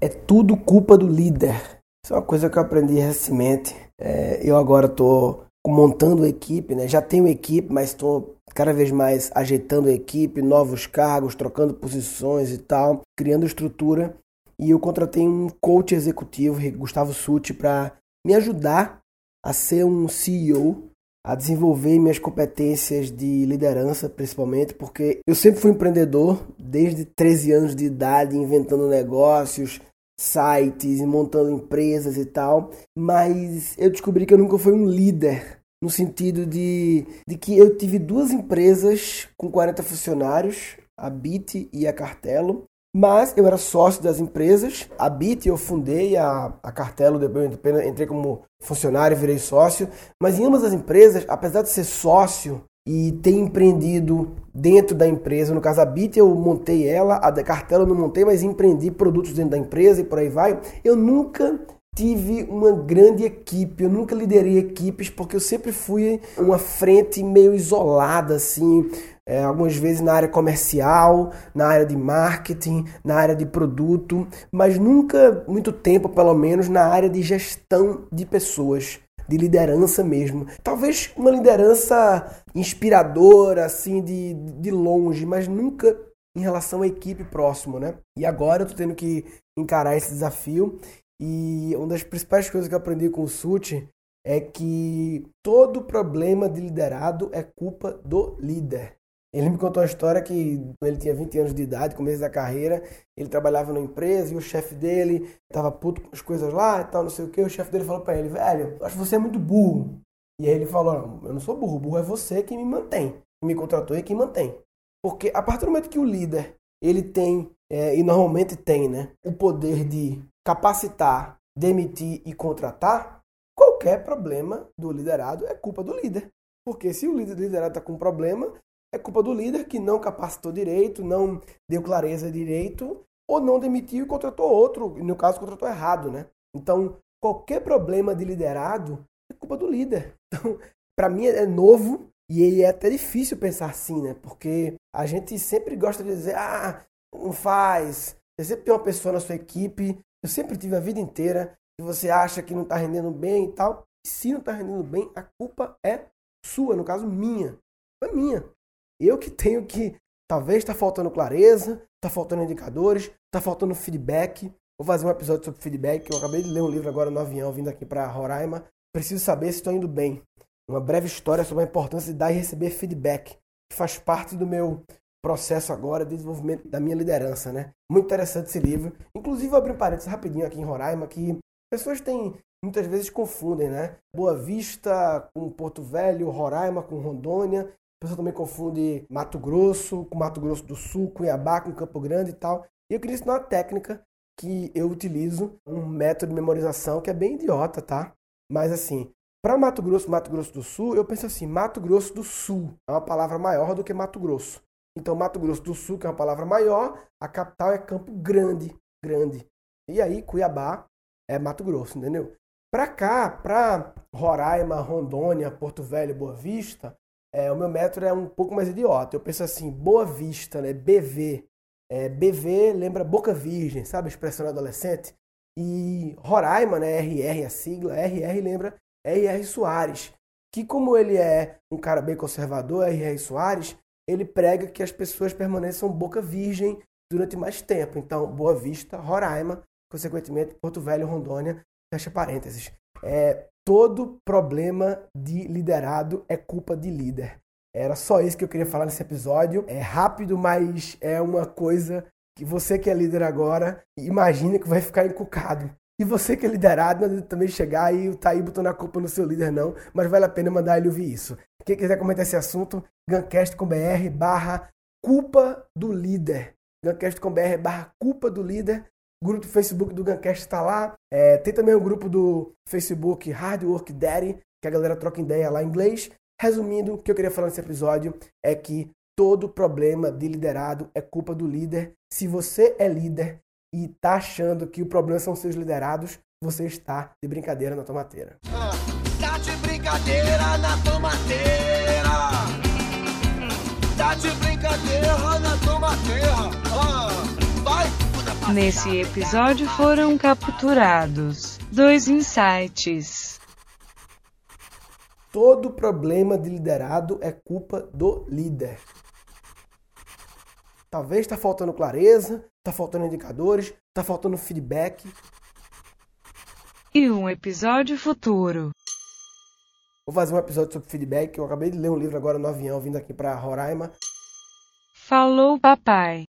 é 0.00 0.08
tudo 0.08 0.56
culpa 0.56 0.96
do 0.96 1.06
líder. 1.06 1.80
Isso 2.04 2.14
é 2.14 2.16
uma 2.16 2.22
coisa 2.22 2.48
que 2.48 2.56
eu 2.56 2.62
aprendi 2.62 2.94
recentemente. 2.94 3.74
É, 4.00 4.40
eu 4.42 4.56
agora 4.56 4.86
estou 4.86 5.44
montando 5.66 6.26
equipe, 6.26 6.74
né? 6.74 6.88
Já 6.88 7.02
tenho 7.02 7.28
equipe, 7.28 7.72
mas 7.72 7.90
estou 7.90 8.36
cada 8.54 8.72
vez 8.72 8.90
mais 8.90 9.30
ajeitando 9.34 9.88
a 9.88 9.92
equipe, 9.92 10.40
novos 10.40 10.86
cargos, 10.86 11.34
trocando 11.34 11.74
posições 11.74 12.50
e 12.50 12.58
tal, 12.58 13.02
criando 13.16 13.46
estrutura. 13.46 14.16
E 14.60 14.70
eu 14.70 14.80
contratei 14.80 15.26
um 15.26 15.48
coach 15.60 15.94
executivo, 15.94 16.58
Gustavo 16.76 17.12
Sutti, 17.12 17.52
para 17.52 17.92
me 18.26 18.34
ajudar 18.34 19.00
a 19.44 19.52
ser 19.52 19.84
um 19.84 20.08
CEO, 20.08 20.90
a 21.24 21.34
desenvolver 21.34 21.98
minhas 21.98 22.18
competências 22.18 23.10
de 23.10 23.44
liderança, 23.44 24.08
principalmente, 24.08 24.74
porque 24.74 25.20
eu 25.26 25.34
sempre 25.34 25.60
fui 25.60 25.70
empreendedor, 25.70 26.40
desde 26.58 27.04
13 27.04 27.52
anos 27.52 27.76
de 27.76 27.84
idade, 27.84 28.36
inventando 28.36 28.88
negócios, 28.88 29.80
sites, 30.18 31.00
montando 31.02 31.50
empresas 31.50 32.16
e 32.16 32.24
tal, 32.24 32.70
mas 32.96 33.74
eu 33.78 33.90
descobri 33.90 34.26
que 34.26 34.34
eu 34.34 34.38
nunca 34.38 34.58
fui 34.58 34.72
um 34.72 34.86
líder 34.86 35.58
no 35.80 35.88
sentido 35.88 36.44
de, 36.44 37.06
de 37.26 37.38
que 37.38 37.56
eu 37.56 37.76
tive 37.76 37.98
duas 37.98 38.32
empresas 38.32 39.28
com 39.36 39.50
40 39.50 39.82
funcionários, 39.82 40.76
a 40.98 41.08
Bit 41.08 41.68
e 41.72 41.86
a 41.86 41.92
Cartelo, 41.92 42.64
mas 42.94 43.32
eu 43.36 43.46
era 43.46 43.56
sócio 43.56 44.02
das 44.02 44.18
empresas. 44.18 44.88
A 44.98 45.08
Bit 45.08 45.46
eu 45.46 45.56
fundei, 45.56 46.16
a, 46.16 46.52
a 46.62 46.72
Cartelo 46.72 47.18
depois 47.18 47.56
eu 47.62 47.88
entrei 47.88 48.08
como 48.08 48.42
funcionário 48.60 49.16
e 49.16 49.20
virei 49.20 49.38
sócio. 49.38 49.88
Mas 50.20 50.38
em 50.38 50.44
ambas 50.44 50.64
as 50.64 50.72
empresas, 50.72 51.24
apesar 51.28 51.62
de 51.62 51.68
ser 51.68 51.84
sócio 51.84 52.64
e 52.88 53.12
ter 53.20 53.32
empreendido 53.32 54.30
dentro 54.54 54.96
da 54.96 55.06
empresa, 55.06 55.52
no 55.52 55.60
caso 55.60 55.78
a 55.78 55.84
Bit 55.84 56.18
eu 56.18 56.34
montei 56.34 56.88
ela, 56.88 57.20
a 57.22 57.30
da 57.30 57.44
Cartelo 57.44 57.82
eu 57.82 57.86
não 57.86 57.94
montei, 57.94 58.24
mas 58.24 58.42
empreendi 58.42 58.90
produtos 58.90 59.34
dentro 59.34 59.50
da 59.50 59.58
empresa 59.58 60.00
e 60.00 60.04
por 60.04 60.18
aí 60.18 60.30
vai. 60.30 60.58
Eu 60.82 60.96
nunca 60.96 61.60
tive 61.94 62.46
uma 62.48 62.72
grande 62.72 63.24
equipe, 63.24 63.84
eu 63.84 63.90
nunca 63.90 64.14
liderei 64.14 64.56
equipes 64.56 65.10
porque 65.10 65.36
eu 65.36 65.40
sempre 65.40 65.70
fui 65.70 66.18
uma 66.38 66.56
frente 66.56 67.22
meio 67.22 67.52
isolada, 67.54 68.36
assim, 68.36 68.90
é, 69.26 69.44
algumas 69.44 69.76
vezes 69.76 70.00
na 70.00 70.14
área 70.14 70.28
comercial, 70.28 71.30
na 71.54 71.66
área 71.66 71.84
de 71.84 71.94
marketing, 71.94 72.86
na 73.04 73.16
área 73.16 73.36
de 73.36 73.44
produto, 73.44 74.26
mas 74.50 74.78
nunca, 74.78 75.44
muito 75.46 75.72
tempo 75.72 76.08
pelo 76.08 76.32
menos, 76.32 76.70
na 76.70 76.86
área 76.86 77.10
de 77.10 77.20
gestão 77.20 78.06
de 78.10 78.24
pessoas, 78.24 78.98
de 79.28 79.36
liderança 79.36 80.02
mesmo. 80.02 80.46
Talvez 80.62 81.12
uma 81.16 81.30
liderança 81.30 82.42
inspiradora, 82.54 83.64
assim, 83.64 84.02
de, 84.02 84.34
de 84.34 84.70
longe, 84.70 85.26
mas 85.26 85.46
nunca 85.46 85.96
em 86.36 86.40
relação 86.40 86.82
à 86.82 86.86
equipe 86.86 87.24
próximo, 87.24 87.78
né? 87.78 87.98
E 88.16 88.24
agora 88.24 88.62
eu 88.62 88.68
tô 88.68 88.74
tendo 88.74 88.94
que 88.94 89.24
encarar 89.56 89.96
esse 89.96 90.10
desafio 90.10 90.78
e 91.20 91.72
uma 91.76 91.88
das 91.88 92.02
principais 92.02 92.48
coisas 92.48 92.68
que 92.68 92.74
eu 92.74 92.78
aprendi 92.78 93.10
com 93.10 93.22
o 93.22 93.28
Suti 93.28 93.88
é 94.24 94.40
que 94.40 95.26
todo 95.42 95.82
problema 95.82 96.48
de 96.48 96.60
liderado 96.60 97.30
é 97.32 97.42
culpa 97.42 97.92
do 98.04 98.36
líder. 98.40 98.97
Ele 99.32 99.50
me 99.50 99.58
contou 99.58 99.82
uma 99.82 99.86
história 99.86 100.22
que 100.22 100.60
ele 100.82 100.96
tinha 100.96 101.14
20 101.14 101.38
anos 101.38 101.54
de 101.54 101.62
idade, 101.62 101.94
começo 101.94 102.20
da 102.20 102.30
carreira, 102.30 102.82
ele 103.16 103.28
trabalhava 103.28 103.72
numa 103.72 103.84
empresa 103.84 104.32
e 104.32 104.36
o 104.36 104.40
chefe 104.40 104.74
dele 104.74 105.28
estava 105.50 105.70
puto 105.70 106.00
com 106.00 106.08
as 106.12 106.22
coisas 106.22 106.52
lá 106.52 106.80
e 106.80 106.84
tal, 106.86 107.02
não 107.02 107.10
sei 107.10 107.26
o 107.26 107.30
que. 107.30 107.42
O 107.42 107.50
chefe 107.50 107.70
dele 107.70 107.84
falou 107.84 108.02
para 108.02 108.18
ele: 108.18 108.28
velho, 108.30 108.82
acho 108.82 108.94
que 108.94 109.04
você 109.04 109.16
é 109.16 109.18
muito 109.18 109.38
burro. 109.38 110.00
E 110.40 110.48
aí 110.48 110.54
ele 110.54 110.66
falou: 110.66 111.20
eu 111.24 111.32
não 111.32 111.40
sou 111.40 111.56
burro, 111.56 111.78
burro 111.78 111.98
é 111.98 112.02
você 112.02 112.42
que 112.42 112.56
me 112.56 112.64
mantém, 112.64 113.12
que 113.40 113.46
me 113.46 113.54
contratou 113.54 113.96
e 113.96 114.02
que 114.02 114.14
mantém. 114.14 114.58
Porque 115.02 115.30
a 115.34 115.42
partir 115.42 115.66
do 115.66 115.72
momento 115.72 115.90
que 115.90 115.98
o 115.98 116.04
líder 116.04 116.54
ele 116.82 117.02
tem, 117.02 117.50
é, 117.70 117.96
e 117.96 118.02
normalmente 118.02 118.56
tem, 118.56 118.88
né, 118.88 119.12
o 119.24 119.32
poder 119.32 119.84
de 119.84 120.22
capacitar, 120.46 121.36
demitir 121.56 122.22
e 122.24 122.32
contratar, 122.32 123.20
qualquer 123.56 124.04
problema 124.04 124.68
do 124.78 124.90
liderado 124.90 125.46
é 125.46 125.54
culpa 125.54 125.82
do 125.82 125.92
líder. 125.92 126.28
Porque 126.64 126.92
se 126.92 127.06
o 127.06 127.16
líder 127.16 127.36
liderado 127.36 127.78
está 127.78 127.80
com 127.80 127.94
um 127.94 127.98
problema, 127.98 128.52
é 128.94 128.98
culpa 128.98 129.22
do 129.22 129.32
líder 129.32 129.66
que 129.66 129.78
não 129.78 130.00
capacitou 130.00 130.52
direito, 130.52 131.04
não 131.04 131.40
deu 131.68 131.82
clareza 131.82 132.30
direito, 132.30 133.02
ou 133.28 133.40
não 133.40 133.58
demitiu 133.58 134.04
e 134.04 134.08
contratou 134.08 134.50
outro, 134.50 134.88
no 135.02 135.16
caso 135.16 135.40
contratou 135.40 135.68
errado, 135.68 136.10
né? 136.10 136.26
Então, 136.56 136.96
qualquer 137.22 137.60
problema 137.60 138.14
de 138.14 138.24
liderado 138.24 139.04
é 139.30 139.34
culpa 139.34 139.56
do 139.56 139.66
líder. 139.66 140.14
Então, 140.30 140.58
para 140.94 141.08
mim 141.08 141.26
é 141.26 141.46
novo 141.46 142.10
e 142.30 142.62
é 142.62 142.68
até 142.68 142.90
difícil 142.90 143.38
pensar 143.38 143.70
assim, 143.70 144.02
né? 144.02 144.14
Porque 144.14 144.74
a 144.94 145.06
gente 145.06 145.38
sempre 145.38 145.74
gosta 145.74 146.02
de 146.02 146.10
dizer, 146.10 146.34
ah, 146.36 146.84
não 147.14 147.32
faz. 147.32 148.14
Você 148.36 148.48
sempre 148.48 148.64
tem 148.64 148.74
uma 148.74 148.82
pessoa 148.82 149.14
na 149.14 149.20
sua 149.20 149.36
equipe 149.36 149.98
eu 150.22 150.28
sempre 150.28 150.56
tive 150.56 150.74
a 150.76 150.80
vida 150.80 150.98
inteira 150.98 151.56
e 151.80 151.82
você 151.82 152.10
acha 152.10 152.42
que 152.42 152.54
não 152.54 152.62
está 152.62 152.76
rendendo 152.76 153.10
bem 153.10 153.46
e 153.46 153.52
tal. 153.52 153.84
Se 154.04 154.32
não 154.32 154.40
está 154.40 154.52
rendendo 154.52 154.82
bem, 154.82 155.10
a 155.14 155.22
culpa 155.22 155.76
é 155.84 156.06
sua, 156.44 156.74
no 156.74 156.84
caso 156.84 157.06
minha. 157.06 157.58
É 158.02 158.12
minha. 158.12 158.44
Eu 159.00 159.18
que 159.18 159.30
tenho 159.30 159.64
que. 159.64 159.96
Talvez 160.28 160.58
está 160.58 160.74
faltando 160.74 161.10
clareza, 161.10 161.82
está 161.96 162.10
faltando 162.10 162.42
indicadores, 162.42 163.10
está 163.26 163.40
faltando 163.40 163.74
feedback. 163.74 164.52
Vou 164.78 164.86
fazer 164.86 165.06
um 165.06 165.10
episódio 165.10 165.44
sobre 165.44 165.60
feedback. 165.60 166.10
Eu 166.10 166.18
acabei 166.18 166.42
de 166.42 166.50
ler 166.50 166.62
um 166.62 166.68
livro 166.68 166.88
agora 166.88 167.10
no 167.10 167.18
avião, 167.18 167.52
vindo 167.52 167.68
aqui 167.68 167.86
para 167.86 168.06
Roraima. 168.06 168.64
Preciso 168.92 169.24
saber 169.24 169.52
se 169.52 169.58
estou 169.58 169.72
indo 169.72 169.88
bem. 169.88 170.22
Uma 170.68 170.80
breve 170.80 171.06
história 171.06 171.44
sobre 171.44 171.64
a 171.64 171.66
importância 171.66 172.12
de 172.12 172.18
dar 172.18 172.30
e 172.30 172.34
receber 172.34 172.70
feedback. 172.70 173.38
Que 173.70 173.76
faz 173.76 173.98
parte 173.98 174.36
do 174.36 174.46
meu 174.46 174.84
processo 175.22 175.72
agora 175.72 176.04
de 176.04 176.14
desenvolvimento 176.14 176.68
da 176.68 176.78
minha 176.78 176.96
liderança, 176.96 177.52
né? 177.52 177.72
Muito 177.90 178.06
interessante 178.06 178.46
esse 178.46 178.58
livro. 178.58 178.92
Inclusive, 179.16 179.48
vou 179.48 179.58
abrir 179.58 179.72
um 179.72 179.78
parênteses 179.78 180.10
rapidinho 180.10 180.46
aqui 180.46 180.60
em 180.60 180.64
Roraima, 180.64 181.06
que 181.06 181.38
pessoas 181.70 182.00
têm, 182.00 182.34
muitas 182.62 182.86
vezes 182.86 183.10
confundem, 183.10 183.68
né? 183.68 183.96
Boa 184.14 184.36
Vista 184.36 185.28
com 185.34 185.50
Porto 185.50 185.82
Velho, 185.82 186.30
Roraima 186.30 186.82
com 186.82 187.00
Rondônia. 187.00 187.72
A 188.00 188.04
pessoa 188.04 188.16
também 188.16 188.32
confunde 188.32 189.04
Mato 189.10 189.38
Grosso 189.38 190.04
com 190.06 190.16
Mato 190.16 190.40
Grosso 190.40 190.64
do 190.64 190.76
Sul, 190.76 191.10
Cuiabá 191.10 191.60
com 191.60 191.74
Campo 191.74 192.00
Grande 192.00 192.30
e 192.30 192.34
tal. 192.34 192.64
E 192.90 192.94
eu 192.94 193.00
queria 193.00 193.16
ensinar 193.16 193.34
uma 193.34 193.44
técnica 193.44 194.02
que 194.38 194.70
eu 194.72 194.88
utilizo, 194.88 195.58
um 195.66 195.84
método 195.84 196.30
de 196.30 196.40
memorização 196.40 197.00
que 197.00 197.10
é 197.10 197.12
bem 197.14 197.34
idiota, 197.34 197.82
tá? 197.82 198.14
Mas 198.50 198.70
assim, 198.70 199.12
para 199.44 199.58
Mato 199.58 199.82
Grosso, 199.82 200.10
Mato 200.10 200.30
Grosso 200.30 200.52
do 200.52 200.62
Sul, 200.62 200.94
eu 200.94 201.04
penso 201.04 201.26
assim, 201.26 201.46
Mato 201.46 201.80
Grosso 201.80 202.14
do 202.14 202.22
Sul 202.22 202.74
é 202.88 202.92
uma 202.92 203.00
palavra 203.00 203.38
maior 203.38 203.74
do 203.74 203.82
que 203.82 203.92
Mato 203.92 204.20
Grosso. 204.20 204.62
Então, 204.96 205.14
Mato 205.14 205.38
Grosso 205.38 205.62
do 205.62 205.74
Sul, 205.74 205.96
que 205.96 206.06
é 206.06 206.10
uma 206.10 206.16
palavra 206.16 206.44
maior, 206.44 207.04
a 207.22 207.28
capital 207.28 207.72
é 207.72 207.78
Campo 207.78 208.12
Grande, 208.12 208.76
grande. 209.04 209.46
E 209.88 210.00
aí, 210.00 210.22
Cuiabá 210.22 210.86
é 211.30 211.38
Mato 211.38 211.62
Grosso, 211.62 211.98
entendeu? 211.98 212.34
Para 212.72 212.88
cá, 212.88 213.30
para 213.30 213.94
Roraima, 214.14 214.80
Rondônia, 214.80 215.50
Porto 215.50 215.82
Velho, 215.82 216.14
Boa 216.14 216.34
Vista, 216.34 216.96
é, 217.34 217.52
o 217.52 217.56
meu 217.56 217.68
método 217.68 218.06
é 218.06 218.12
um 218.12 218.26
pouco 218.26 218.54
mais 218.54 218.68
idiota. 218.68 219.16
Eu 219.16 219.20
penso 219.20 219.42
assim, 219.42 219.70
Boa 219.70 220.04
Vista, 220.04 220.60
né? 220.60 220.72
BV. 220.72 221.44
É, 221.90 222.08
BV 222.08 222.72
lembra 222.74 223.02
Boca 223.02 223.32
Virgem, 223.32 223.84
sabe 223.84 224.08
expressão 224.08 224.46
adolescente? 224.46 225.14
E 225.58 226.14
Roraima, 226.18 226.78
né? 226.78 227.00
RR, 227.00 227.46
a 227.46 227.50
sigla, 227.50 227.96
RR 227.96 228.40
lembra 228.40 228.76
RR 229.04 229.44
Soares. 229.44 230.12
Que 230.54 230.64
como 230.64 230.96
ele 230.96 231.16
é 231.16 231.58
um 231.70 231.76
cara 231.76 232.00
bem 232.00 232.16
conservador, 232.16 232.88
RR 232.88 233.18
Soares, 233.18 233.76
ele 234.08 234.24
prega 234.24 234.66
que 234.66 234.82
as 234.82 234.92
pessoas 234.92 235.34
permaneçam 235.34 235.90
boca 235.90 236.20
virgem 236.20 236.80
durante 237.10 237.36
mais 237.36 237.60
tempo. 237.60 237.98
Então, 237.98 238.26
Boa 238.26 238.54
Vista, 238.54 238.96
Roraima, 238.96 239.62
consequentemente, 239.90 240.54
Porto 240.54 240.80
Velho, 240.80 241.06
Rondônia, 241.06 241.62
fecha 241.92 242.10
parênteses. 242.10 242.72
É, 243.02 243.46
todo 243.68 244.18
problema 244.24 244.98
de 245.14 245.46
liderado 245.46 246.24
é 246.26 246.38
culpa 246.38 246.74
de 246.74 246.90
líder. 246.90 247.38
Era 247.76 247.94
só 247.94 248.18
isso 248.18 248.34
que 248.34 248.42
eu 248.42 248.48
queria 248.48 248.64
falar 248.64 248.86
nesse 248.86 249.02
episódio. 249.02 249.62
É 249.68 249.78
rápido, 249.78 250.38
mas 250.38 250.96
é 251.02 251.20
uma 251.20 251.44
coisa 251.44 252.06
que 252.34 252.46
você 252.46 252.78
que 252.78 252.88
é 252.88 252.94
líder 252.94 253.22
agora, 253.22 253.84
imagina 253.98 254.58
que 254.58 254.66
vai 254.66 254.80
ficar 254.80 255.04
encucado. 255.04 255.70
E 256.00 256.04
você 256.04 256.34
que 256.34 256.46
é 256.46 256.48
liderado, 256.48 257.06
não 257.06 257.20
também 257.20 257.46
chegar 257.46 257.94
e 257.94 258.16
tá 258.16 258.30
aí 258.30 258.40
botando 258.40 258.68
a 258.68 258.74
culpa 258.74 259.00
no 259.00 259.08
seu 259.08 259.26
líder, 259.26 259.52
não. 259.52 259.74
Mas 259.92 260.08
vale 260.08 260.24
a 260.24 260.30
pena 260.30 260.50
mandar 260.50 260.78
ele 260.78 260.88
ouvir 260.88 261.12
isso. 261.12 261.36
Quem 261.62 261.76
quiser 261.76 261.98
comentar 261.98 262.22
esse 262.22 262.36
assunto, 262.36 262.82
gancast.com.br 263.06 264.10
barra 264.14 264.70
culpa 265.04 265.62
do 265.76 265.92
líder. 265.92 266.54
gancast.com.br 266.82 267.58
barra 267.60 267.90
culpa 268.00 268.30
do 268.30 268.42
líder. 268.42 268.86
O 269.22 269.26
grupo 269.26 269.46
do 269.46 269.48
Facebook 269.48 269.94
do 269.94 270.04
Gancast 270.04 270.42
está 270.42 270.60
lá. 270.60 270.94
É, 271.12 271.36
tem 271.38 271.52
também 271.52 271.74
o 271.74 271.80
grupo 271.80 272.08
do 272.08 272.52
Facebook 272.68 273.30
Hard 273.30 273.64
Work 273.64 273.92
Daddy, 273.92 274.38
que 274.62 274.68
a 274.68 274.70
galera 274.70 274.96
troca 274.96 275.20
ideia 275.20 275.50
lá 275.50 275.62
em 275.62 275.66
inglês. 275.66 276.10
Resumindo, 276.40 276.94
o 276.94 276.98
que 276.98 277.10
eu 277.10 277.14
queria 277.14 277.30
falar 277.30 277.48
nesse 277.48 277.60
episódio 277.60 278.14
é 278.44 278.54
que 278.54 278.90
todo 279.16 279.48
problema 279.48 280.12
de 280.12 280.28
liderado 280.28 280.88
é 280.94 281.00
culpa 281.00 281.34
do 281.34 281.46
líder. 281.46 281.92
Se 282.12 282.28
você 282.28 282.76
é 282.78 282.86
líder, 282.86 283.40
e 283.74 283.88
tá 284.00 284.14
achando 284.14 284.66
que 284.66 284.82
o 284.82 284.86
problema 284.86 285.18
são 285.20 285.36
seus 285.36 285.54
liderados, 285.54 286.18
você 286.42 286.64
está 286.64 287.10
de 287.22 287.28
brincadeira 287.28 287.74
na 287.74 287.82
tomateira. 287.82 288.36
Ah, 288.52 288.70
tá 289.20 289.38
de 289.38 289.50
brincadeira 289.56 290.58
na 290.58 290.76
tomateira. 290.78 292.08
Tá 293.96 294.14
de 294.14 294.30
brincadeira 294.30 295.38
na 295.40 295.56
tomateira. 295.58 296.87
Nesse 298.54 299.02
episódio 299.02 299.68
foram 299.68 300.16
capturados 300.16 301.58
dois 301.70 302.08
insights. 302.08 303.38
Todo 305.30 305.70
problema 305.70 306.38
de 306.38 306.48
liderado 306.48 307.18
é 307.20 307.30
culpa 307.30 307.82
do 307.92 308.24
líder. 308.28 308.78
Talvez 310.90 311.20
está 311.20 311.36
faltando 311.36 311.74
clareza, 311.74 312.42
está 312.58 312.72
faltando 312.72 313.04
indicadores, 313.04 313.74
está 313.88 314.02
faltando 314.02 314.38
feedback. 314.38 315.06
E 316.94 317.10
um 317.10 317.28
episódio 317.28 317.98
futuro. 317.98 318.70
Vou 320.06 320.14
fazer 320.14 320.34
um 320.34 320.38
episódio 320.38 320.72
sobre 320.72 320.88
feedback. 320.88 321.36
Eu 321.36 321.44
acabei 321.44 321.70
de 321.70 321.76
ler 321.76 321.90
um 321.90 321.98
livro 321.98 322.16
agora 322.16 322.38
no 322.38 322.48
avião, 322.48 322.80
vindo 322.80 322.96
aqui 322.96 323.12
para 323.12 323.34
Roraima. 323.34 323.92
Falou, 324.94 325.60
papai. 325.60 326.24